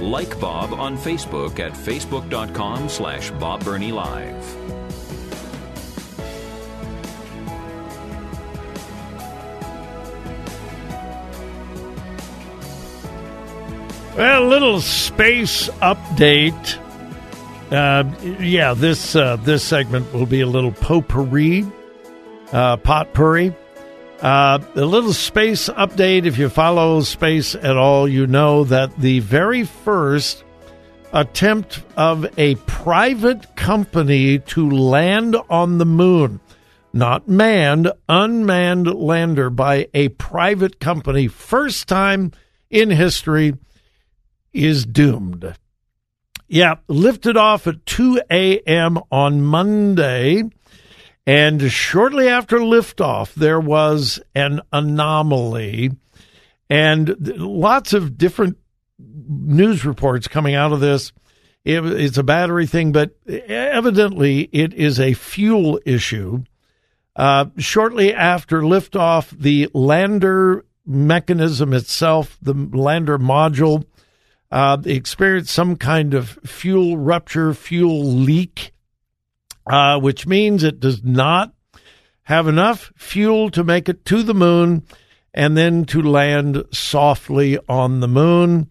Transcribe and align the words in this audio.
Like 0.00 0.38
Bob 0.40 0.72
on 0.72 0.96
Facebook 0.96 1.58
at 1.58 1.72
facebook.com 1.72 2.88
slash 2.88 3.30
Bob 3.32 3.64
Burney 3.64 3.92
Live. 3.92 4.56
Well, 14.16 14.42
a 14.42 14.48
little 14.48 14.80
space 14.80 15.68
update. 15.80 16.76
Uh, 17.70 18.02
yeah, 18.40 18.74
this 18.74 19.14
uh, 19.14 19.36
this 19.36 19.62
segment 19.62 20.12
will 20.12 20.26
be 20.26 20.40
a 20.40 20.46
little 20.46 20.72
potpourri, 20.72 21.64
uh, 22.50 22.78
potpourri. 22.78 23.54
Uh, 24.20 24.58
a 24.74 24.84
little 24.84 25.12
space 25.12 25.68
update. 25.68 26.26
If 26.26 26.38
you 26.38 26.48
follow 26.48 27.00
space 27.02 27.54
at 27.54 27.76
all, 27.76 28.08
you 28.08 28.26
know 28.26 28.64
that 28.64 28.96
the 28.98 29.20
very 29.20 29.62
first 29.62 30.42
attempt 31.12 31.82
of 31.96 32.26
a 32.36 32.56
private 32.66 33.54
company 33.54 34.40
to 34.40 34.68
land 34.68 35.36
on 35.48 35.78
the 35.78 35.86
moon, 35.86 36.40
not 36.92 37.28
manned, 37.28 37.92
unmanned 38.08 38.92
lander 38.92 39.50
by 39.50 39.88
a 39.94 40.08
private 40.08 40.80
company, 40.80 41.28
first 41.28 41.86
time 41.86 42.32
in 42.70 42.90
history, 42.90 43.54
is 44.52 44.84
doomed. 44.84 45.54
Yeah, 46.48 46.76
lifted 46.88 47.36
off 47.36 47.68
at 47.68 47.86
2 47.86 48.22
a.m. 48.30 48.98
on 49.12 49.42
Monday 49.42 50.42
and 51.28 51.70
shortly 51.70 52.26
after 52.26 52.56
liftoff, 52.56 53.34
there 53.34 53.60
was 53.60 54.18
an 54.34 54.62
anomaly, 54.72 55.90
and 56.70 57.14
lots 57.36 57.92
of 57.92 58.16
different 58.16 58.56
news 58.98 59.84
reports 59.84 60.26
coming 60.26 60.54
out 60.54 60.72
of 60.72 60.80
this. 60.80 61.12
It, 61.66 61.84
it's 61.84 62.16
a 62.16 62.22
battery 62.22 62.66
thing, 62.66 62.92
but 62.92 63.14
evidently 63.26 64.48
it 64.52 64.72
is 64.72 64.98
a 64.98 65.12
fuel 65.12 65.78
issue. 65.84 66.44
Uh, 67.14 67.44
shortly 67.58 68.14
after 68.14 68.62
liftoff, 68.62 69.28
the 69.38 69.68
lander 69.74 70.64
mechanism 70.86 71.74
itself, 71.74 72.38
the 72.40 72.54
lander 72.54 73.18
module, 73.18 73.84
uh, 74.50 74.78
experienced 74.86 75.52
some 75.52 75.76
kind 75.76 76.14
of 76.14 76.38
fuel 76.46 76.96
rupture, 76.96 77.52
fuel 77.52 78.02
leak 78.02 78.72
uh, 79.68 79.98
which 79.98 80.26
means 80.26 80.62
it 80.62 80.80
does 80.80 81.02
not 81.02 81.52
have 82.22 82.46
enough 82.46 82.92
fuel 82.96 83.50
to 83.50 83.64
make 83.64 83.88
it 83.88 84.04
to 84.04 84.22
the 84.22 84.34
moon 84.34 84.84
and 85.32 85.56
then 85.56 85.84
to 85.86 86.02
land 86.02 86.64
softly 86.72 87.58
on 87.68 88.00
the 88.00 88.08
moon. 88.08 88.68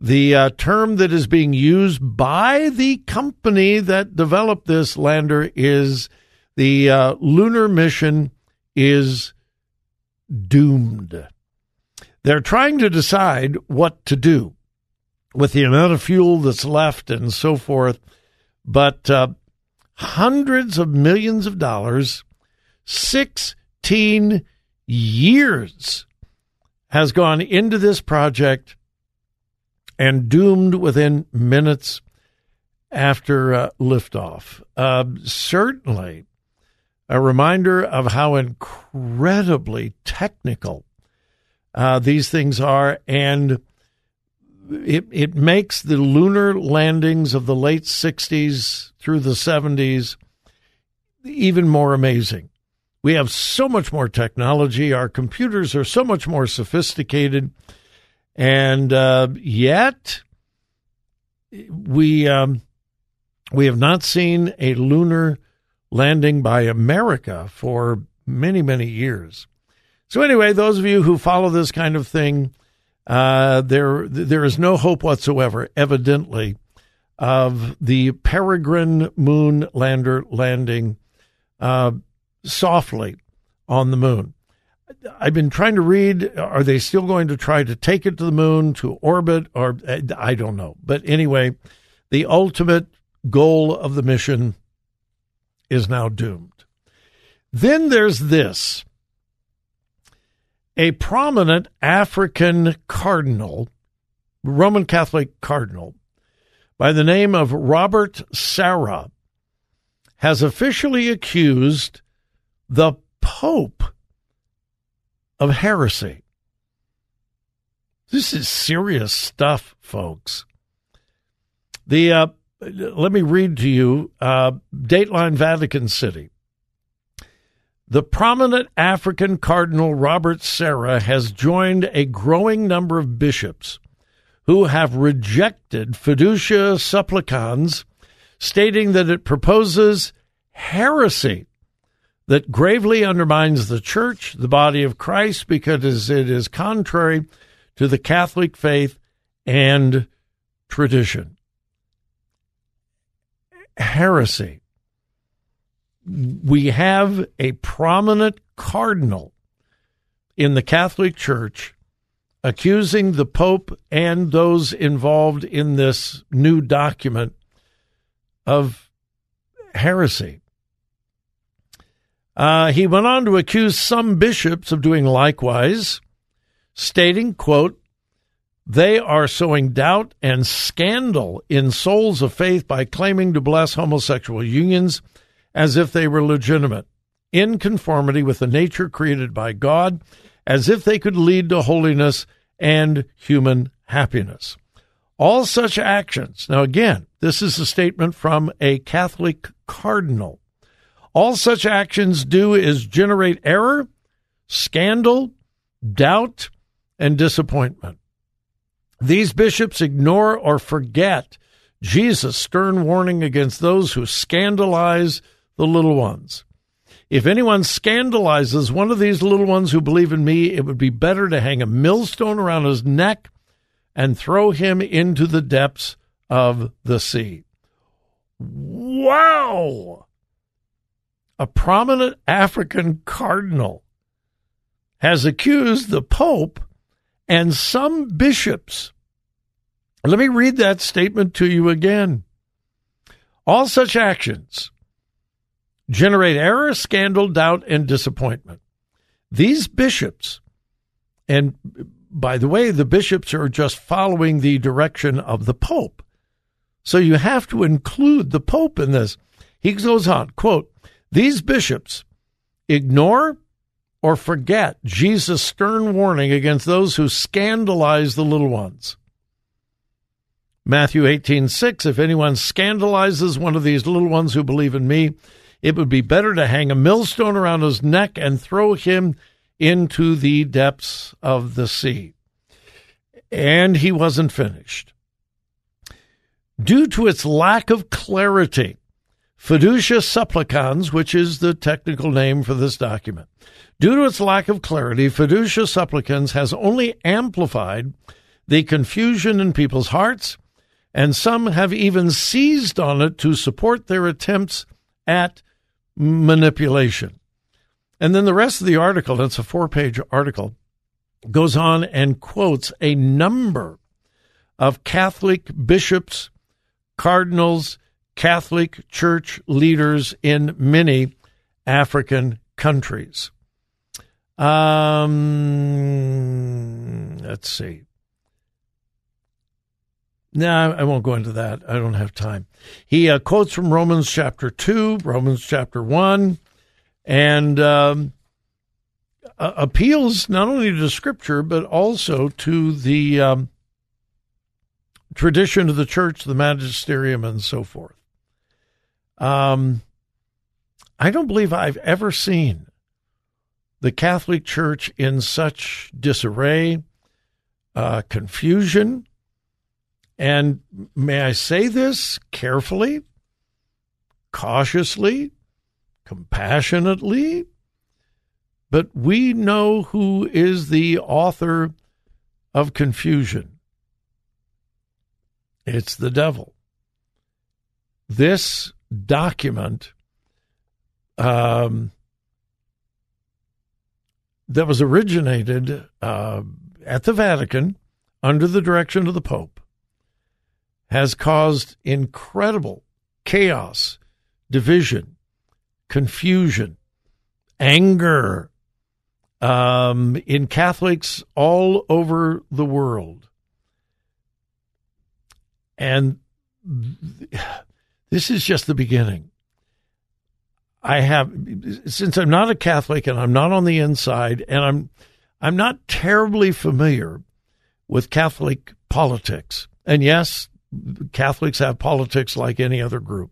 The 0.00 0.34
uh, 0.34 0.50
term 0.56 0.96
that 0.96 1.12
is 1.12 1.26
being 1.26 1.52
used 1.52 2.00
by 2.02 2.68
the 2.68 2.98
company 2.98 3.80
that 3.80 4.16
developed 4.16 4.66
this 4.66 4.96
lander 4.96 5.50
is 5.54 6.08
the 6.56 6.90
uh, 6.90 7.14
lunar 7.20 7.68
mission 7.68 8.30
is 8.74 9.32
doomed. 10.48 11.26
They're 12.22 12.40
trying 12.40 12.78
to 12.78 12.90
decide 12.90 13.56
what 13.66 14.04
to 14.06 14.16
do 14.16 14.54
with 15.34 15.52
the 15.52 15.64
amount 15.64 15.92
of 15.92 16.02
fuel 16.02 16.38
that's 16.38 16.64
left 16.64 17.10
and 17.10 17.32
so 17.32 17.56
forth. 17.56 18.00
But 18.64 19.08
uh, 19.08 19.28
hundreds 19.98 20.78
of 20.78 20.88
millions 20.88 21.44
of 21.46 21.58
dollars, 21.58 22.22
16 22.84 24.44
years 24.86 26.06
has 26.90 27.12
gone 27.12 27.40
into 27.40 27.78
this 27.78 28.00
project 28.00 28.76
and 29.98 30.28
doomed 30.28 30.76
within 30.76 31.26
minutes 31.32 32.00
after 32.92 33.52
uh, 33.52 33.70
liftoff. 33.80 34.62
Uh, 34.76 35.04
certainly 35.24 36.26
a 37.08 37.20
reminder 37.20 37.84
of 37.84 38.12
how 38.12 38.36
incredibly 38.36 39.94
technical 40.04 40.84
uh, 41.74 41.98
these 41.98 42.30
things 42.30 42.60
are 42.60 43.00
and 43.08 43.60
it, 44.70 45.06
it 45.10 45.34
makes 45.34 45.82
the 45.82 45.96
lunar 45.96 46.58
landings 46.58 47.34
of 47.34 47.46
the 47.46 47.54
late 47.54 47.84
60s 47.84 48.92
through 48.98 49.20
the 49.20 49.30
70s 49.30 50.16
even 51.24 51.68
more 51.68 51.94
amazing. 51.94 52.50
We 53.02 53.14
have 53.14 53.30
so 53.30 53.68
much 53.68 53.92
more 53.92 54.08
technology. 54.08 54.92
Our 54.92 55.08
computers 55.08 55.74
are 55.74 55.84
so 55.84 56.04
much 56.04 56.26
more 56.26 56.46
sophisticated. 56.46 57.52
And 58.34 58.92
uh, 58.92 59.28
yet, 59.34 60.22
we, 61.70 62.28
um, 62.28 62.62
we 63.52 63.66
have 63.66 63.78
not 63.78 64.02
seen 64.02 64.54
a 64.58 64.74
lunar 64.74 65.38
landing 65.90 66.42
by 66.42 66.62
America 66.62 67.48
for 67.50 68.02
many, 68.26 68.62
many 68.62 68.86
years. 68.86 69.46
So, 70.08 70.22
anyway, 70.22 70.52
those 70.52 70.78
of 70.78 70.86
you 70.86 71.02
who 71.02 71.18
follow 71.18 71.50
this 71.50 71.72
kind 71.72 71.96
of 71.96 72.06
thing, 72.06 72.54
uh, 73.08 73.62
there, 73.62 74.06
there 74.06 74.44
is 74.44 74.58
no 74.58 74.76
hope 74.76 75.02
whatsoever, 75.02 75.68
evidently, 75.76 76.56
of 77.18 77.76
the 77.80 78.12
Peregrine 78.12 79.10
moon 79.16 79.66
lander 79.72 80.22
landing 80.30 80.98
uh, 81.58 81.92
softly 82.44 83.16
on 83.66 83.90
the 83.90 83.96
moon. 83.96 84.34
I've 85.18 85.34
been 85.34 85.50
trying 85.50 85.74
to 85.74 85.80
read. 85.80 86.36
Are 86.36 86.62
they 86.62 86.78
still 86.78 87.06
going 87.06 87.28
to 87.28 87.36
try 87.36 87.64
to 87.64 87.74
take 87.74 88.06
it 88.06 88.18
to 88.18 88.24
the 88.24 88.32
moon 88.32 88.74
to 88.74 88.94
orbit, 88.94 89.46
or 89.54 89.76
I 90.16 90.34
don't 90.34 90.56
know. 90.56 90.76
But 90.82 91.02
anyway, 91.04 91.56
the 92.10 92.26
ultimate 92.26 92.86
goal 93.28 93.74
of 93.74 93.94
the 93.94 94.02
mission 94.02 94.54
is 95.68 95.88
now 95.88 96.08
doomed. 96.08 96.64
Then 97.52 97.88
there's 97.88 98.18
this 98.18 98.84
a 100.78 100.92
prominent 100.92 101.66
African 101.82 102.76
cardinal, 102.86 103.68
Roman 104.44 104.86
Catholic 104.86 105.40
cardinal, 105.40 105.96
by 106.78 106.92
the 106.92 107.02
name 107.02 107.34
of 107.34 107.52
Robert 107.52 108.22
Sarah, 108.32 109.10
has 110.18 110.40
officially 110.40 111.08
accused 111.08 112.00
the 112.68 112.94
Pope 113.20 113.82
of 115.40 115.50
heresy. 115.50 116.22
This 118.10 118.32
is 118.32 118.48
serious 118.48 119.12
stuff, 119.12 119.76
folks. 119.80 120.46
The 121.86 122.12
uh, 122.12 122.26
let 122.60 123.12
me 123.12 123.22
read 123.22 123.56
to 123.58 123.68
you 123.68 124.12
uh, 124.20 124.52
Dateline 124.74 125.34
Vatican 125.34 125.88
City. 125.88 126.30
The 127.90 128.02
prominent 128.02 128.68
African 128.76 129.38
Cardinal 129.38 129.94
Robert 129.94 130.42
Sarah 130.42 131.00
has 131.00 131.32
joined 131.32 131.88
a 131.94 132.04
growing 132.04 132.68
number 132.68 132.98
of 132.98 133.18
bishops 133.18 133.78
who 134.44 134.64
have 134.64 134.94
rejected 134.94 135.92
Fiducia 135.92 136.78
Supplicans, 136.78 137.86
stating 138.38 138.92
that 138.92 139.08
it 139.08 139.24
proposes 139.24 140.12
heresy 140.50 141.46
that 142.26 142.52
gravely 142.52 143.06
undermines 143.06 143.68
the 143.68 143.80
church, 143.80 144.34
the 144.38 144.48
body 144.48 144.82
of 144.82 144.98
Christ, 144.98 145.46
because 145.46 146.10
it 146.10 146.28
is 146.28 146.46
contrary 146.46 147.24
to 147.76 147.88
the 147.88 147.96
Catholic 147.96 148.54
faith 148.54 148.98
and 149.46 150.06
tradition. 150.68 151.38
Heresy 153.78 154.60
we 156.08 156.66
have 156.66 157.26
a 157.38 157.52
prominent 157.52 158.38
cardinal 158.56 159.32
in 160.36 160.54
the 160.54 160.62
Catholic 160.62 161.16
Church 161.16 161.74
accusing 162.42 163.12
the 163.12 163.26
Pope 163.26 163.78
and 163.90 164.32
those 164.32 164.72
involved 164.72 165.44
in 165.44 165.76
this 165.76 166.22
new 166.30 166.60
document 166.60 167.34
of 168.46 168.90
heresy. 169.74 170.40
Uh, 172.36 172.70
he 172.70 172.86
went 172.86 173.06
on 173.06 173.24
to 173.24 173.36
accuse 173.36 173.76
some 173.76 174.16
bishops 174.16 174.70
of 174.70 174.80
doing 174.80 175.04
likewise, 175.04 176.00
stating, 176.72 177.34
quote, 177.34 177.80
they 178.64 178.98
are 178.98 179.26
sowing 179.26 179.70
doubt 179.70 180.14
and 180.22 180.46
scandal 180.46 181.42
in 181.48 181.70
souls 181.70 182.22
of 182.22 182.32
faith 182.32 182.68
by 182.68 182.84
claiming 182.84 183.32
to 183.32 183.40
bless 183.40 183.74
homosexual 183.74 184.44
unions 184.44 185.02
as 185.54 185.76
if 185.76 185.92
they 185.92 186.06
were 186.08 186.22
legitimate, 186.22 186.86
in 187.32 187.58
conformity 187.58 188.22
with 188.22 188.38
the 188.38 188.46
nature 188.46 188.88
created 188.88 189.34
by 189.34 189.52
God, 189.52 190.02
as 190.46 190.68
if 190.68 190.84
they 190.84 190.98
could 190.98 191.16
lead 191.16 191.48
to 191.48 191.62
holiness 191.62 192.26
and 192.58 193.04
human 193.16 193.70
happiness. 193.84 194.56
All 195.18 195.44
such 195.46 195.78
actions, 195.78 196.46
now 196.48 196.62
again, 196.62 197.06
this 197.20 197.42
is 197.42 197.58
a 197.58 197.66
statement 197.66 198.14
from 198.14 198.52
a 198.60 198.78
Catholic 198.80 199.48
cardinal. 199.66 200.38
All 201.12 201.34
such 201.36 201.66
actions 201.66 202.24
do 202.24 202.54
is 202.54 202.86
generate 202.86 203.40
error, 203.42 203.88
scandal, 204.46 205.32
doubt, 205.92 206.50
and 206.98 207.18
disappointment. 207.18 207.98
These 209.00 209.32
bishops 209.32 209.80
ignore 209.80 210.36
or 210.36 210.58
forget 210.58 211.38
Jesus' 211.82 212.36
stern 212.36 212.84
warning 212.84 213.22
against 213.22 213.60
those 213.60 213.92
who 213.92 214.06
scandalize 214.06 215.22
the 215.58 215.66
little 215.66 215.96
ones. 215.96 216.44
If 217.10 217.26
anyone 217.26 217.64
scandalizes 217.64 218.72
one 218.72 218.90
of 218.90 218.98
these 218.98 219.22
little 219.22 219.44
ones 219.44 219.72
who 219.72 219.80
believe 219.80 220.12
in 220.12 220.24
me, 220.24 220.52
it 220.52 220.64
would 220.64 220.78
be 220.78 220.88
better 220.88 221.28
to 221.28 221.40
hang 221.40 221.60
a 221.60 221.66
millstone 221.66 222.38
around 222.38 222.64
his 222.64 222.84
neck 222.84 223.28
and 223.94 224.16
throw 224.16 224.52
him 224.52 224.80
into 224.80 225.26
the 225.26 225.42
depths 225.42 225.96
of 226.30 226.72
the 226.84 227.00
sea. 227.00 227.44
Wow! 228.38 230.06
A 231.38 231.46
prominent 231.46 232.16
African 232.26 233.02
cardinal 233.04 233.82
has 234.98 235.24
accused 235.24 235.90
the 235.90 236.02
Pope 236.02 236.60
and 237.26 237.52
some 237.52 238.08
bishops. 238.10 238.92
Let 240.04 240.18
me 240.18 240.28
read 240.28 240.56
that 240.58 240.80
statement 240.80 241.34
to 241.34 241.46
you 241.46 241.68
again. 241.68 242.22
All 243.46 243.66
such 243.66 243.96
actions 243.96 244.70
generate 245.90 246.36
error, 246.36 246.74
scandal, 246.74 247.28
doubt, 247.28 247.64
and 247.66 247.86
disappointment. 247.86 248.60
These 249.30 249.68
bishops, 249.68 250.40
and 251.28 251.54
by 252.10 252.38
the 252.38 252.48
way, 252.48 252.70
the 252.70 252.84
bishops 252.84 253.34
are 253.34 253.48
just 253.48 253.78
following 253.78 254.40
the 254.40 254.58
direction 254.58 255.18
of 255.18 255.44
the 255.44 255.54
Pope. 255.54 256.02
So 256.82 256.98
you 256.98 257.16
have 257.16 257.46
to 257.48 257.64
include 257.64 258.30
the 258.30 258.40
Pope 258.40 258.78
in 258.78 258.92
this. 258.92 259.18
He 259.60 259.72
goes 259.72 260.08
on, 260.08 260.30
quote, 260.30 260.72
these 261.10 261.42
bishops 261.42 262.04
ignore 262.68 263.38
or 264.02 264.16
forget 264.16 264.82
Jesus' 264.84 265.42
stern 265.42 265.94
warning 265.94 266.32
against 266.32 266.66
those 266.66 266.96
who 266.96 267.08
scandalize 267.08 268.14
the 268.14 268.24
little 268.24 268.48
ones. 268.48 268.96
Matthew 270.64 271.06
18:6 271.06 271.86
If 271.86 271.98
anyone 271.98 272.36
scandalizes 272.36 273.38
one 273.38 273.56
of 273.56 273.64
these 273.64 273.86
little 273.86 274.08
ones 274.08 274.34
who 274.34 274.44
believe 274.44 274.74
in 274.74 274.86
me, 274.86 275.14
it 275.62 275.76
would 275.76 275.88
be 275.88 276.00
better 276.00 276.34
to 276.34 276.46
hang 276.46 276.70
a 276.70 276.76
millstone 276.76 277.36
around 277.36 277.62
his 277.62 277.82
neck 277.82 278.12
and 278.16 278.40
throw 278.40 278.74
him 278.74 279.14
into 279.58 280.14
the 280.14 280.44
depths 280.44 281.14
of 281.22 281.54
the 281.54 281.66
sea. 281.66 282.14
And 283.30 283.76
he 283.76 283.92
wasn't 283.92 284.32
finished. 284.32 284.92
Due 286.62 286.86
to 286.88 287.06
its 287.06 287.24
lack 287.24 287.70
of 287.70 287.90
clarity, 287.90 288.76
Fiducia 289.38 290.02
Supplicans, 290.02 290.92
which 290.92 291.14
is 291.14 291.38
the 291.38 291.54
technical 291.54 292.10
name 292.10 292.42
for 292.42 292.54
this 292.54 292.76
document, 292.76 293.28
due 293.78 293.96
to 293.96 294.04
its 294.04 294.20
lack 294.20 294.48
of 294.48 294.62
clarity, 294.62 295.08
Fiducia 295.08 295.68
Supplicans 295.68 296.32
has 296.32 296.52
only 296.52 296.94
amplified 297.04 297.94
the 298.48 298.62
confusion 298.64 299.40
in 299.40 299.52
people's 299.52 299.88
hearts, 299.88 300.36
and 300.92 301.14
some 301.14 301.48
have 301.48 301.72
even 301.72 302.10
seized 302.10 302.80
on 302.80 303.00
it 303.00 303.18
to 303.18 303.34
support 303.34 303.86
their 303.86 304.06
attempts 304.06 304.66
at 305.06 305.42
manipulation. 305.98 307.18
And 308.00 308.14
then 308.14 308.24
the 308.24 308.34
rest 308.34 308.60
of 308.60 308.66
the 308.66 308.76
article, 308.76 309.20
it's 309.20 309.38
a 309.38 309.42
four 309.42 309.68
page 309.68 310.00
article, 310.10 310.54
goes 311.30 311.56
on 311.56 311.84
and 311.84 312.20
quotes 312.20 312.72
a 312.80 312.94
number 312.94 313.78
of 314.58 314.84
Catholic 314.84 315.50
bishops, 315.66 316.30
cardinals, 316.96 317.78
Catholic 318.14 318.88
church 318.88 319.40
leaders 319.46 320.14
in 320.22 320.54
many 320.58 321.14
African 321.66 322.38
countries. 322.56 323.30
Um, 324.36 325.08
let's 327.18 327.50
see. 327.50 327.87
No, 330.32 330.72
I 330.72 330.84
won't 330.84 331.04
go 331.04 331.14
into 331.14 331.32
that. 331.32 331.62
I 331.68 331.74
don't 331.74 331.94
have 331.94 332.14
time. 332.14 332.46
He 332.86 333.08
uh, 333.08 333.18
quotes 333.18 333.52
from 333.52 333.72
Romans 333.72 334.10
chapter 334.10 334.50
2, 334.50 334.98
Romans 335.02 335.44
chapter 335.44 335.82
1, 335.82 336.38
and 337.06 337.58
um, 337.58 338.12
uh, 339.38 339.52
appeals 339.56 340.28
not 340.28 340.48
only 340.48 340.70
to 340.70 340.90
Scripture, 340.90 341.42
but 341.42 341.64
also 341.64 342.28
to 342.28 342.72
the 342.72 343.20
um, 343.20 343.48
tradition 345.14 345.70
of 345.70 345.76
the 345.76 345.86
church, 345.86 346.24
the 346.24 346.34
magisterium, 346.34 347.24
and 347.24 347.42
so 347.42 347.64
forth. 347.64 347.96
Um, 349.16 349.82
I 350.98 351.10
don't 351.10 351.26
believe 351.26 351.52
I've 351.52 351.78
ever 351.78 352.12
seen 352.12 352.66
the 353.80 353.92
Catholic 353.92 354.44
Church 354.44 354.92
in 354.96 355.20
such 355.20 355.90
disarray, 355.98 356.82
uh, 357.74 358.02
confusion, 358.08 359.07
and 360.18 360.60
may 360.96 361.20
I 361.22 361.32
say 361.32 361.68
this 361.68 362.18
carefully, 362.32 363.02
cautiously, 364.32 365.32
compassionately, 366.04 367.46
but 368.70 368.88
we 368.94 369.32
know 369.32 369.82
who 369.84 370.28
is 370.32 370.70
the 370.70 370.98
author 370.98 371.70
of 372.52 372.74
confusion. 372.74 373.58
It's 375.64 375.94
the 375.94 376.10
devil. 376.10 376.54
This 378.08 378.72
document 379.06 379.92
um, 381.16 381.92
that 384.48 384.66
was 384.66 384.82
originated 384.82 385.84
uh, 386.00 386.42
at 386.84 387.04
the 387.04 387.12
Vatican 387.12 387.76
under 388.22 388.46
the 388.46 388.62
direction 388.62 389.06
of 389.06 389.14
the 389.14 389.20
Pope 389.20 389.57
has 390.88 391.14
caused 391.14 391.76
incredible 391.84 392.82
chaos, 393.24 393.98
division, 394.50 395.16
confusion, 395.88 396.76
anger 397.60 398.50
um, 399.40 400.16
in 400.26 400.46
Catholics 400.46 401.22
all 401.34 401.84
over 401.88 402.42
the 402.50 402.64
world. 402.64 403.28
And 405.76 406.18
this 408.10 408.30
is 408.30 408.44
just 408.44 408.66
the 408.66 408.74
beginning. 408.74 409.30
I 410.82 411.00
have 411.00 411.32
since 411.86 412.16
I'm 412.16 412.30
not 412.30 412.50
a 412.50 412.54
Catholic 412.54 413.06
and 413.06 413.18
I'm 413.18 413.32
not 413.32 413.52
on 413.52 413.64
the 413.64 413.78
inside 413.78 414.44
and 414.48 414.60
I'm 414.60 414.90
I'm 415.40 415.56
not 415.56 415.86
terribly 415.86 416.52
familiar 416.52 417.22
with 417.86 418.10
Catholic 418.10 418.74
politics. 418.88 419.68
And 419.84 420.02
yes, 420.02 420.48
Catholics 421.12 421.58
have 421.58 421.78
politics 421.78 422.36
like 422.36 422.60
any 422.60 422.80
other 422.82 423.00
group. 423.00 423.30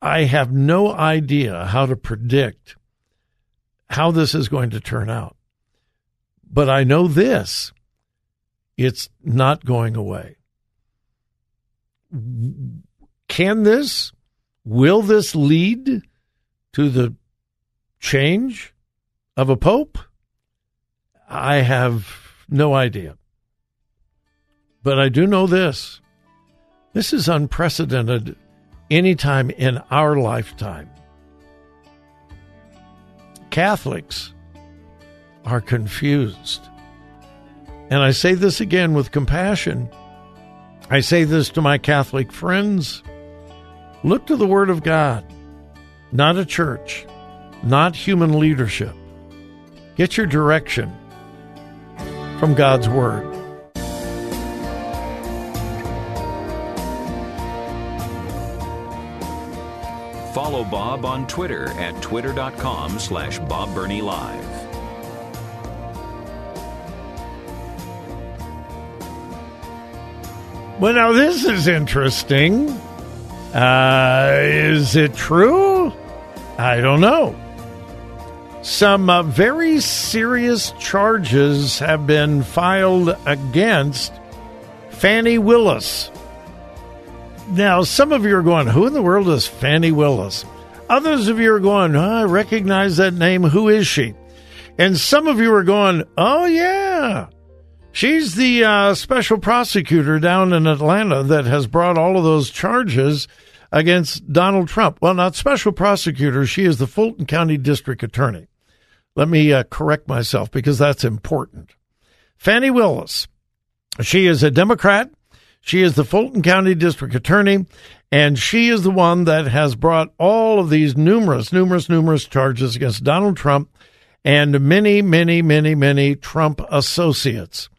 I 0.00 0.24
have 0.24 0.52
no 0.52 0.92
idea 0.92 1.64
how 1.64 1.86
to 1.86 1.96
predict 1.96 2.76
how 3.90 4.10
this 4.10 4.34
is 4.34 4.48
going 4.48 4.70
to 4.70 4.80
turn 4.80 5.08
out. 5.08 5.36
But 6.50 6.68
I 6.68 6.84
know 6.84 7.08
this 7.08 7.72
it's 8.76 9.08
not 9.22 9.64
going 9.64 9.96
away. 9.96 10.36
Can 13.28 13.62
this 13.62 14.12
Will 14.64 15.02
this 15.02 15.34
lead 15.34 16.02
to 16.72 16.88
the 16.88 17.14
change 18.00 18.74
of 19.36 19.50
a 19.50 19.56
pope? 19.56 19.98
I 21.28 21.56
have 21.56 22.44
no 22.48 22.74
idea. 22.74 23.18
But 24.84 25.00
I 25.00 25.08
do 25.08 25.26
know 25.26 25.48
this 25.48 26.00
this 26.92 27.12
is 27.12 27.28
unprecedented 27.28 28.36
anytime 28.90 29.50
in 29.50 29.78
our 29.90 30.14
lifetime. 30.16 30.88
Catholics 33.50 34.32
are 35.44 35.60
confused. 35.60 36.68
And 37.90 38.02
I 38.02 38.12
say 38.12 38.34
this 38.34 38.60
again 38.60 38.94
with 38.94 39.10
compassion. 39.10 39.88
I 40.90 41.00
say 41.00 41.24
this 41.24 41.48
to 41.50 41.62
my 41.62 41.78
Catholic 41.78 42.30
friends 42.30 43.02
Look 44.04 44.26
to 44.26 44.36
the 44.36 44.46
Word 44.46 44.68
of 44.68 44.82
God, 44.82 45.24
not 46.12 46.36
a 46.36 46.44
church. 46.44 47.06
not 47.62 47.96
human 47.96 48.38
leadership. 48.38 48.94
Get 49.96 50.18
your 50.18 50.26
direction 50.26 50.92
from 52.38 52.54
God's 52.54 52.90
Word. 52.90 53.33
Follow 60.34 60.64
Bob 60.64 61.04
on 61.04 61.28
Twitter 61.28 61.68
at 61.78 62.02
twitter.com 62.02 62.98
slash 62.98 63.38
Bob 63.38 63.76
Live. 63.76 64.44
Well, 70.80 70.92
now 70.92 71.12
this 71.12 71.44
is 71.44 71.68
interesting. 71.68 72.68
Uh, 73.54 74.38
is 74.40 74.96
it 74.96 75.14
true? 75.14 75.92
I 76.58 76.80
don't 76.80 77.00
know. 77.00 77.36
Some 78.62 79.08
uh, 79.08 79.22
very 79.22 79.78
serious 79.78 80.72
charges 80.80 81.78
have 81.78 82.08
been 82.08 82.42
filed 82.42 83.16
against 83.24 84.12
Fani 84.90 85.38
Willis. 85.38 86.10
Now, 87.48 87.82
some 87.82 88.12
of 88.12 88.24
you 88.24 88.36
are 88.36 88.42
going, 88.42 88.66
Who 88.66 88.86
in 88.86 88.92
the 88.92 89.02
world 89.02 89.28
is 89.28 89.46
Fani 89.46 89.92
Willis? 89.92 90.44
Others 90.88 91.28
of 91.28 91.38
you 91.38 91.52
are 91.54 91.60
going, 91.60 91.96
oh, 91.96 92.00
I 92.00 92.24
recognize 92.24 92.96
that 92.96 93.14
name. 93.14 93.42
Who 93.42 93.68
is 93.68 93.86
she? 93.86 94.14
And 94.78 94.98
some 94.98 95.26
of 95.26 95.38
you 95.38 95.52
are 95.54 95.64
going, 95.64 96.04
Oh, 96.16 96.44
yeah. 96.44 97.28
She's 97.92 98.34
the 98.34 98.64
uh, 98.64 98.94
special 98.94 99.38
prosecutor 99.38 100.18
down 100.18 100.52
in 100.52 100.66
Atlanta 100.66 101.22
that 101.22 101.44
has 101.44 101.68
brought 101.68 101.96
all 101.96 102.16
of 102.16 102.24
those 102.24 102.50
charges 102.50 103.28
against 103.70 104.32
Donald 104.32 104.68
Trump. 104.68 104.98
Well, 105.00 105.14
not 105.14 105.36
special 105.36 105.70
prosecutor. 105.70 106.44
She 106.44 106.64
is 106.64 106.78
the 106.78 106.88
Fulton 106.88 107.24
County 107.24 107.56
District 107.56 108.02
Attorney. 108.02 108.48
Let 109.14 109.28
me 109.28 109.52
uh, 109.52 109.62
correct 109.64 110.08
myself 110.08 110.50
because 110.50 110.78
that's 110.78 111.04
important. 111.04 111.74
Fani 112.36 112.70
Willis. 112.70 113.28
She 114.00 114.26
is 114.26 114.42
a 114.42 114.50
Democrat. 114.50 115.10
She 115.66 115.80
is 115.80 115.94
the 115.94 116.04
Fulton 116.04 116.42
County 116.42 116.74
District 116.74 117.14
Attorney, 117.14 117.64
and 118.12 118.38
she 118.38 118.68
is 118.68 118.82
the 118.82 118.90
one 118.90 119.24
that 119.24 119.46
has 119.46 119.74
brought 119.74 120.12
all 120.18 120.60
of 120.60 120.68
these 120.68 120.94
numerous, 120.94 121.54
numerous, 121.54 121.88
numerous 121.88 122.26
charges 122.26 122.76
against 122.76 123.02
Donald 123.02 123.38
Trump 123.38 123.70
and 124.26 124.60
many, 124.60 125.00
many, 125.00 125.40
many, 125.40 125.74
many 125.74 126.16
Trump 126.16 126.60
associates. 126.70 127.70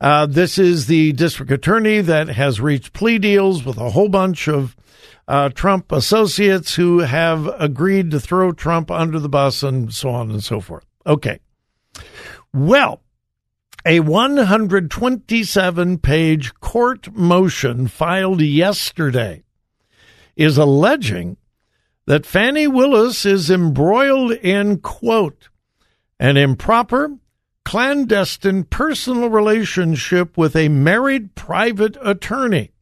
Uh, 0.00 0.26
this 0.26 0.58
is 0.58 0.86
the 0.86 1.12
district 1.12 1.50
attorney 1.50 2.00
that 2.00 2.28
has 2.28 2.60
reached 2.60 2.92
plea 2.92 3.18
deals 3.18 3.64
with 3.64 3.78
a 3.78 3.90
whole 3.90 4.08
bunch 4.08 4.46
of 4.46 4.76
uh, 5.26 5.48
Trump 5.48 5.90
associates 5.90 6.76
who 6.76 7.00
have 7.00 7.48
agreed 7.58 8.12
to 8.12 8.20
throw 8.20 8.52
Trump 8.52 8.92
under 8.92 9.18
the 9.18 9.28
bus 9.28 9.64
and 9.64 9.92
so 9.92 10.10
on 10.10 10.30
and 10.30 10.44
so 10.44 10.60
forth. 10.60 10.86
Okay. 11.04 11.40
Well, 12.52 13.02
a 13.84 14.00
127 14.00 15.98
page 15.98 16.54
court 16.54 17.14
motion 17.14 17.86
filed 17.88 18.40
yesterday 18.40 19.42
is 20.36 20.58
alleging 20.58 21.36
that 22.06 22.26
Fani 22.26 22.66
Willis 22.66 23.24
is 23.24 23.50
embroiled 23.50 24.32
in, 24.32 24.78
quote, 24.78 25.48
an 26.18 26.36
improper, 26.36 27.16
clandestine 27.64 28.64
personal 28.64 29.30
relationship 29.30 30.36
with 30.36 30.54
a 30.54 30.68
married 30.68 31.34
private 31.34 31.96
attorney. 32.02 32.72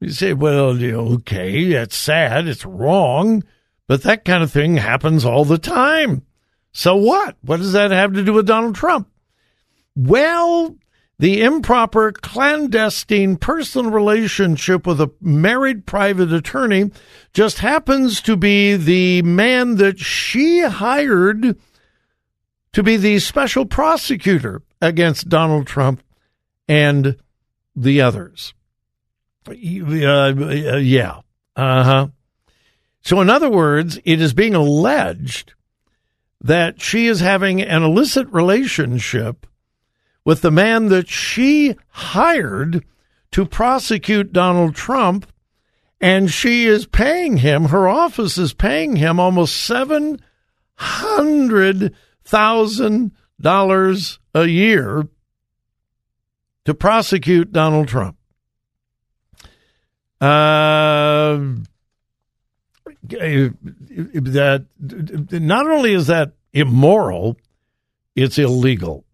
You 0.00 0.10
say, 0.10 0.32
well, 0.32 0.82
okay, 0.82 1.72
that's 1.72 1.96
sad, 1.96 2.46
it's 2.48 2.64
wrong, 2.64 3.42
but 3.86 4.02
that 4.04 4.24
kind 4.24 4.42
of 4.42 4.50
thing 4.50 4.76
happens 4.76 5.24
all 5.24 5.44
the 5.44 5.58
time. 5.58 6.24
So 6.72 6.96
what? 6.96 7.36
What 7.42 7.58
does 7.58 7.72
that 7.72 7.90
have 7.90 8.14
to 8.14 8.24
do 8.24 8.32
with 8.32 8.46
Donald 8.46 8.76
Trump? 8.76 9.09
Well, 9.96 10.76
the 11.18 11.42
improper, 11.42 12.12
clandestine 12.12 13.36
personal 13.36 13.90
relationship 13.90 14.86
with 14.86 15.00
a 15.00 15.10
married 15.20 15.84
private 15.84 16.32
attorney 16.32 16.90
just 17.34 17.58
happens 17.58 18.22
to 18.22 18.36
be 18.36 18.76
the 18.76 19.20
man 19.22 19.76
that 19.76 19.98
she 19.98 20.60
hired 20.60 21.58
to 22.72 22.82
be 22.82 22.96
the 22.96 23.18
special 23.18 23.66
prosecutor 23.66 24.62
against 24.80 25.28
Donald 25.28 25.66
Trump 25.66 26.02
and 26.66 27.16
the 27.76 28.00
others. 28.00 28.54
Uh, 29.46 29.52
yeah. 29.52 31.20
Uh 31.56 31.84
huh. 31.84 32.06
So, 33.02 33.20
in 33.20 33.28
other 33.28 33.50
words, 33.50 33.98
it 34.04 34.20
is 34.22 34.32
being 34.32 34.54
alleged 34.54 35.54
that 36.40 36.80
she 36.80 37.06
is 37.06 37.20
having 37.20 37.60
an 37.60 37.82
illicit 37.82 38.28
relationship 38.30 39.46
with 40.30 40.42
the 40.42 40.50
man 40.52 40.86
that 40.90 41.08
she 41.08 41.74
hired 41.88 42.84
to 43.32 43.44
prosecute 43.44 44.32
Donald 44.32 44.76
Trump, 44.76 45.26
and 46.00 46.30
she 46.30 46.66
is 46.66 46.86
paying 46.86 47.38
him, 47.38 47.64
her 47.64 47.88
office 47.88 48.38
is 48.38 48.54
paying 48.54 48.94
him 48.94 49.18
almost 49.18 49.56
seven 49.56 50.20
hundred 50.76 51.96
thousand 52.22 53.10
dollars 53.40 54.20
a 54.32 54.46
year 54.46 55.08
to 56.64 56.74
prosecute 56.74 57.50
Donald 57.50 57.88
Trump. 57.88 58.16
Uh, 60.20 61.40
that 63.02 64.64
not 64.78 65.66
only 65.68 65.92
is 65.92 66.06
that 66.06 66.34
immoral, 66.52 67.36
it's 68.14 68.38
illegal. 68.38 69.04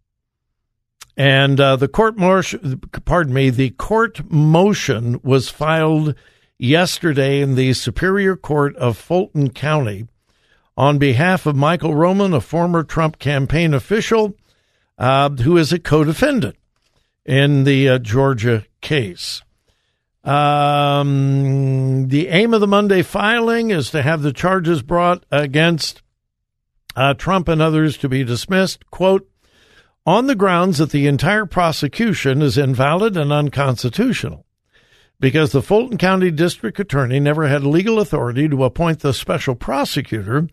And 1.16 1.58
uh, 1.58 1.76
the 1.76 1.88
court 1.88 2.18
motion, 2.18 2.80
pardon 3.04 3.32
me, 3.32 3.50
the 3.50 3.70
court 3.70 4.30
motion 4.30 5.20
was 5.23 5.49
filed 5.49 6.14
yesterday 6.58 7.40
in 7.40 7.54
the 7.54 7.73
Superior 7.73 8.37
Court 8.37 8.76
of 8.76 8.99
Fulton 8.99 9.50
County 9.50 10.08
on 10.76 10.99
behalf 10.99 11.46
of 11.46 11.56
Michael 11.56 11.94
Roman, 11.94 12.35
a 12.35 12.40
former 12.40 12.85
Trump 12.85 13.18
campaign 13.18 13.73
official 13.73 14.37
uh, 14.99 15.30
who 15.30 15.56
is 15.56 15.73
a 15.73 15.78
co-defendant 15.78 16.56
in 17.25 17.64
the 17.64 17.88
uh, 17.88 17.99
Georgia 17.99 18.66
case. 18.80 19.42
Um, 20.23 22.08
the 22.08 22.28
aim 22.28 22.52
of 22.52 22.61
the 22.61 22.66
Monday 22.66 23.02
filing 23.02 23.70
is 23.70 23.90
to 23.90 24.02
have 24.02 24.23
the 24.23 24.32
charges 24.32 24.82
brought 24.82 25.25
against 25.30 26.02
uh, 26.94 27.14
Trump 27.14 27.49
and 27.49 27.62
others 27.62 27.96
to 27.99 28.08
be 28.08 28.25
dismissed. 28.25 28.90
Quote, 28.90 29.28
on 30.06 30.28
the 30.28 30.36
grounds 30.36 30.78
that 30.78 30.90
the 30.90 31.06
entire 31.06 31.44
prosecution 31.44 32.40
is 32.40 32.56
invalid 32.56 33.16
and 33.16 33.32
unconstitutional 33.32 34.46
because 35.18 35.52
the 35.52 35.62
Fulton 35.62 35.98
County 35.98 36.30
District 36.30 36.78
Attorney 36.78 37.18
never 37.18 37.48
had 37.48 37.64
legal 37.64 37.98
authority 37.98 38.48
to 38.48 38.64
appoint 38.64 39.00
the 39.00 39.12
special 39.12 39.54
prosecutor 39.54 40.48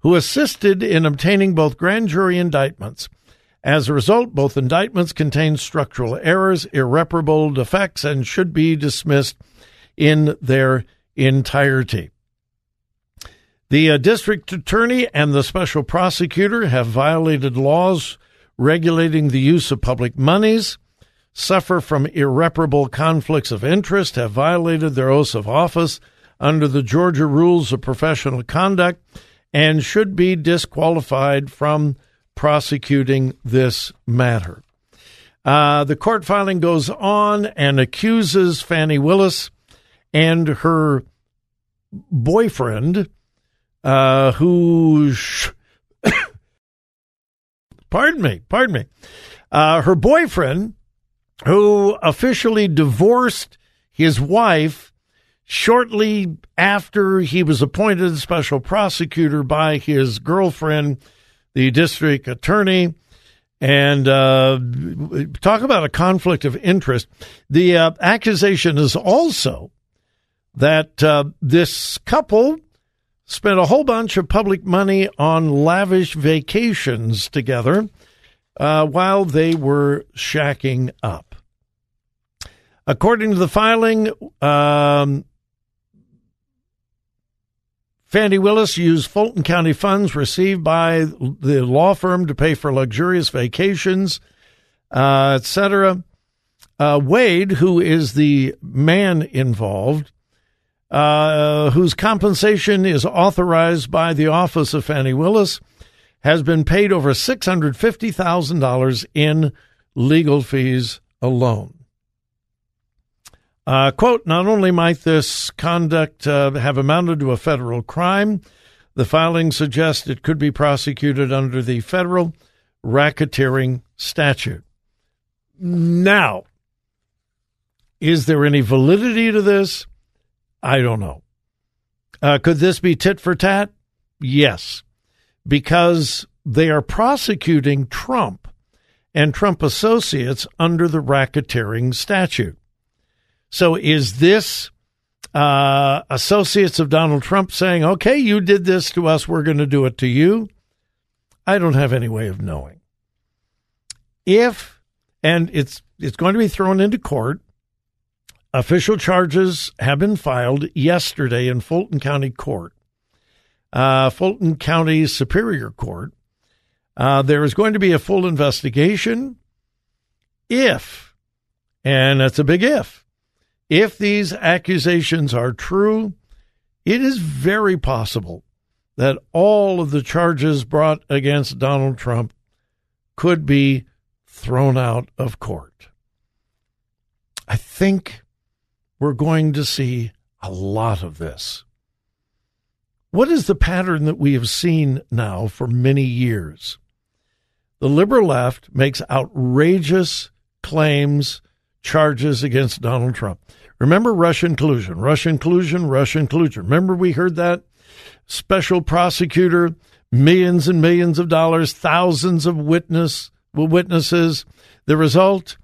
who 0.00 0.14
assisted 0.14 0.82
in 0.82 1.06
obtaining 1.06 1.54
both 1.54 1.76
grand 1.76 2.08
jury 2.08 2.38
indictments. 2.38 3.08
As 3.62 3.88
a 3.88 3.94
result, 3.94 4.34
both 4.34 4.56
indictments 4.56 5.12
contain 5.12 5.56
structural 5.56 6.16
errors, 6.22 6.66
irreparable 6.66 7.50
defects, 7.50 8.04
and 8.04 8.26
should 8.26 8.52
be 8.52 8.76
dismissed 8.76 9.36
in 9.96 10.36
their 10.40 10.84
entirety. 11.16 12.10
The 13.68 13.90
uh, 13.90 13.98
district 13.98 14.52
attorney 14.52 15.08
and 15.12 15.34
the 15.34 15.42
special 15.42 15.82
prosecutor 15.82 16.68
have 16.68 16.86
violated 16.86 17.56
laws 17.56 18.18
regulating 18.58 19.28
the 19.28 19.40
use 19.40 19.70
of 19.70 19.80
public 19.80 20.18
monies, 20.18 20.78
suffer 21.32 21.80
from 21.80 22.06
irreparable 22.06 22.88
conflicts 22.88 23.50
of 23.50 23.64
interest, 23.64 24.16
have 24.16 24.30
violated 24.30 24.94
their 24.94 25.10
oaths 25.10 25.34
of 25.34 25.46
office 25.48 26.00
under 26.40 26.66
the 26.66 26.82
Georgia 26.82 27.26
rules 27.26 27.72
of 27.72 27.80
professional 27.80 28.42
conduct, 28.42 29.02
and 29.52 29.84
should 29.84 30.16
be 30.16 30.36
disqualified 30.36 31.50
from 31.50 31.96
prosecuting 32.34 33.34
this 33.44 33.92
matter. 34.06 34.62
Uh, 35.44 35.84
the 35.84 35.96
court 35.96 36.24
filing 36.24 36.60
goes 36.60 36.90
on 36.90 37.46
and 37.46 37.78
accuses 37.78 38.60
Fani 38.60 38.98
Willis 38.98 39.50
and 40.12 40.48
her 40.48 41.04
boyfriend, 42.10 43.08
uh, 43.84 44.32
who 44.32 45.12
pardon 47.90 48.22
me, 48.22 48.40
pardon 48.48 48.74
me. 48.74 48.84
Uh, 49.50 49.82
her 49.82 49.94
boyfriend, 49.94 50.74
who 51.44 51.96
officially 52.02 52.68
divorced 52.68 53.58
his 53.92 54.20
wife 54.20 54.92
shortly 55.44 56.36
after 56.58 57.20
he 57.20 57.42
was 57.42 57.62
appointed 57.62 58.18
special 58.18 58.60
prosecutor 58.60 59.42
by 59.42 59.78
his 59.78 60.18
girlfriend, 60.18 60.98
the 61.54 61.70
district 61.70 62.28
attorney. 62.28 62.94
And 63.60 64.06
uh, 64.06 64.58
talk 65.40 65.62
about 65.62 65.84
a 65.84 65.88
conflict 65.88 66.44
of 66.44 66.56
interest. 66.56 67.08
The 67.48 67.78
uh, 67.78 67.90
accusation 68.00 68.76
is 68.76 68.94
also 68.94 69.70
that 70.56 71.02
uh, 71.02 71.24
this 71.40 71.96
couple 71.98 72.58
spent 73.26 73.58
a 73.58 73.66
whole 73.66 73.84
bunch 73.84 74.16
of 74.16 74.28
public 74.28 74.64
money 74.64 75.08
on 75.18 75.50
lavish 75.50 76.14
vacations 76.14 77.28
together 77.28 77.88
uh, 78.58 78.86
while 78.86 79.24
they 79.24 79.54
were 79.54 80.04
shacking 80.16 80.90
up. 81.02 81.34
According 82.86 83.30
to 83.32 83.36
the 83.36 83.48
filing, 83.48 84.10
um, 84.40 85.24
Fani 88.06 88.38
Willis 88.38 88.78
used 88.78 89.10
Fulton 89.10 89.42
County 89.42 89.72
funds 89.72 90.14
received 90.14 90.62
by 90.62 91.00
the 91.00 91.66
law 91.66 91.94
firm 91.94 92.26
to 92.28 92.34
pay 92.34 92.54
for 92.54 92.72
luxurious 92.72 93.28
vacations, 93.28 94.20
uh, 94.92 95.38
etc. 95.40 96.04
Uh, 96.78 97.00
Wade, 97.02 97.52
who 97.52 97.80
is 97.80 98.14
the 98.14 98.54
man 98.62 99.22
involved, 99.22 100.12
uh, 100.90 101.70
whose 101.70 101.94
compensation 101.94 102.86
is 102.86 103.04
authorized 103.04 103.90
by 103.90 104.12
the 104.12 104.28
office 104.28 104.74
of 104.74 104.84
Fani 104.84 105.12
Willis, 105.12 105.60
has 106.20 106.42
been 106.42 106.64
paid 106.64 106.92
over 106.92 107.12
$650,000 107.12 109.06
in 109.14 109.52
legal 109.94 110.42
fees 110.42 111.00
alone. 111.22 111.72
Uh, 113.66 113.90
quote, 113.90 114.24
not 114.26 114.46
only 114.46 114.70
might 114.70 115.00
this 115.00 115.50
conduct 115.50 116.26
uh, 116.26 116.52
have 116.52 116.78
amounted 116.78 117.18
to 117.18 117.32
a 117.32 117.36
federal 117.36 117.82
crime, 117.82 118.40
the 118.94 119.04
filing 119.04 119.50
suggests 119.50 120.06
it 120.06 120.22
could 120.22 120.38
be 120.38 120.50
prosecuted 120.50 121.32
under 121.32 121.60
the 121.60 121.80
federal 121.80 122.32
racketeering 122.84 123.82
statute. 123.96 124.62
Now, 125.58 126.44
is 128.00 128.26
there 128.26 128.44
any 128.44 128.60
validity 128.60 129.32
to 129.32 129.42
this? 129.42 129.86
I 130.66 130.80
don't 130.80 130.98
know. 130.98 131.22
Uh, 132.20 132.38
could 132.38 132.56
this 132.56 132.80
be 132.80 132.96
tit 132.96 133.20
for 133.20 133.36
tat? 133.36 133.70
Yes, 134.20 134.82
because 135.46 136.26
they 136.44 136.70
are 136.70 136.82
prosecuting 136.82 137.86
Trump 137.86 138.48
and 139.14 139.32
Trump 139.32 139.62
associates 139.62 140.44
under 140.58 140.88
the 140.88 141.00
racketeering 141.00 141.94
statute. 141.94 142.58
So 143.48 143.76
is 143.76 144.18
this 144.18 144.72
uh, 145.32 146.02
associates 146.10 146.80
of 146.80 146.88
Donald 146.88 147.22
Trump 147.22 147.52
saying, 147.52 147.84
okay, 147.84 148.16
you 148.16 148.40
did 148.40 148.64
this 148.64 148.90
to 148.90 149.06
us, 149.06 149.28
we're 149.28 149.44
going 149.44 149.58
to 149.58 149.66
do 149.66 149.86
it 149.86 149.96
to 149.98 150.08
you? 150.08 150.48
I 151.46 151.58
don't 151.58 151.74
have 151.74 151.92
any 151.92 152.08
way 152.08 152.26
of 152.26 152.42
knowing. 152.42 152.80
If, 154.24 154.80
and 155.22 155.48
it's, 155.52 155.80
it's 156.00 156.16
going 156.16 156.32
to 156.32 156.40
be 156.40 156.48
thrown 156.48 156.80
into 156.80 156.98
court, 156.98 157.40
official 158.58 158.96
charges 158.96 159.70
have 159.78 159.98
been 159.98 160.16
filed 160.16 160.64
yesterday 160.74 161.46
in 161.46 161.60
Fulton 161.60 162.00
County 162.00 162.30
Court, 162.30 162.72
uh, 163.72 164.08
Fulton 164.08 164.56
County 164.56 165.06
Superior 165.06 165.70
Court. 165.70 166.12
Uh, 166.96 167.20
there 167.20 167.44
is 167.44 167.52
going 167.52 167.74
to 167.74 167.78
be 167.78 167.92
a 167.92 167.98
full 167.98 168.26
investigation 168.26 169.36
if, 170.48 171.14
and 171.84 172.20
that's 172.20 172.38
a 172.38 172.44
big 172.44 172.62
if, 172.62 173.04
if 173.68 173.98
these 173.98 174.32
accusations 174.32 175.34
are 175.34 175.52
true, 175.52 176.14
it 176.86 177.02
is 177.02 177.18
very 177.18 177.76
possible 177.76 178.42
that 178.96 179.18
all 179.32 179.82
of 179.82 179.90
the 179.90 180.02
charges 180.02 180.64
brought 180.64 181.02
against 181.10 181.58
Donald 181.58 181.98
Trump 181.98 182.32
could 183.16 183.44
be 183.44 183.84
thrown 184.24 184.78
out 184.78 185.10
of 185.18 185.38
court. 185.38 185.88
I 187.46 187.56
think 187.56 188.22
we're 188.98 189.12
going 189.12 189.52
to 189.54 189.64
see 189.64 190.12
a 190.42 190.50
lot 190.50 191.02
of 191.02 191.18
this. 191.18 191.64
What 193.10 193.28
is 193.28 193.46
the 193.46 193.54
pattern 193.54 194.04
that 194.04 194.18
we 194.18 194.34
have 194.34 194.48
seen 194.48 195.00
now 195.10 195.46
for 195.46 195.66
many 195.66 196.02
years? 196.02 196.78
The 197.78 197.88
liberal 197.88 198.28
left 198.28 198.74
makes 198.74 199.02
outrageous 199.10 200.30
claims 200.62 201.40
charges 201.82 202.42
against 202.42 202.80
Donald 202.80 203.14
Trump. 203.14 203.40
Remember 203.78 204.12
Russian 204.12 204.56
collusion, 204.56 204.98
Russian 204.98 205.38
collusion, 205.38 205.88
Russian 205.88 206.26
collusion. 206.26 206.64
Remember 206.64 206.94
we 206.94 207.12
heard 207.12 207.36
that? 207.36 207.62
Special 208.26 208.80
prosecutor, 208.80 209.74
millions 210.10 210.68
and 210.68 210.80
millions 210.80 211.18
of 211.18 211.28
dollars, 211.28 211.72
thousands 211.72 212.46
of 212.46 212.56
witness 212.56 213.30
witnesses. 213.52 214.44
The 214.86 214.96
result, 214.96 215.56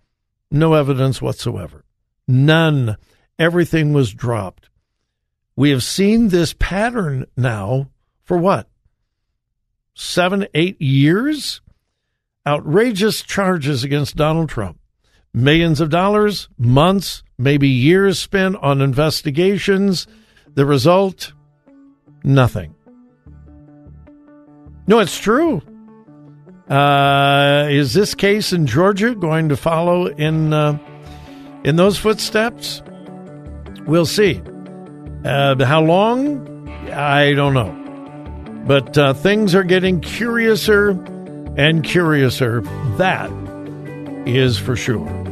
no 0.50 0.74
evidence 0.74 1.20
whatsoever. 1.20 1.84
None. 2.26 2.96
Everything 3.38 3.92
was 3.92 4.12
dropped. 4.12 4.68
We 5.56 5.70
have 5.70 5.82
seen 5.82 6.28
this 6.28 6.54
pattern 6.58 7.26
now 7.36 7.90
for 8.22 8.36
what? 8.36 8.68
Seven, 9.94 10.46
eight 10.54 10.80
years? 10.80 11.60
Outrageous 12.46 13.22
charges 13.22 13.84
against 13.84 14.16
Donald 14.16 14.48
Trump 14.48 14.78
millions 15.34 15.80
of 15.80 15.90
dollars, 15.90 16.48
months, 16.58 17.22
maybe 17.38 17.68
years 17.68 18.18
spent 18.18 18.56
on 18.56 18.80
investigations. 18.80 20.06
The 20.54 20.66
result 20.66 21.32
nothing. 22.22 22.74
No, 24.86 24.98
it's 24.98 25.18
true. 25.18 25.62
Uh, 26.68 27.68
is 27.70 27.94
this 27.94 28.14
case 28.14 28.52
in 28.52 28.66
Georgia 28.66 29.14
going 29.14 29.48
to 29.48 29.56
follow 29.56 30.06
in 30.06 30.52
uh, 30.52 30.78
in 31.64 31.76
those 31.76 31.98
footsteps? 31.98 32.82
We'll 33.86 34.06
see. 34.06 34.40
Uh, 35.24 35.64
how 35.64 35.82
long? 35.82 36.68
I 36.90 37.32
don't 37.32 37.54
know. 37.54 37.78
But 38.66 38.96
uh, 38.96 39.14
things 39.14 39.54
are 39.54 39.64
getting 39.64 40.00
curiouser 40.00 40.90
and 41.56 41.82
curiouser. 41.82 42.60
That 42.96 43.30
is 44.26 44.58
for 44.58 44.76
sure. 44.76 45.31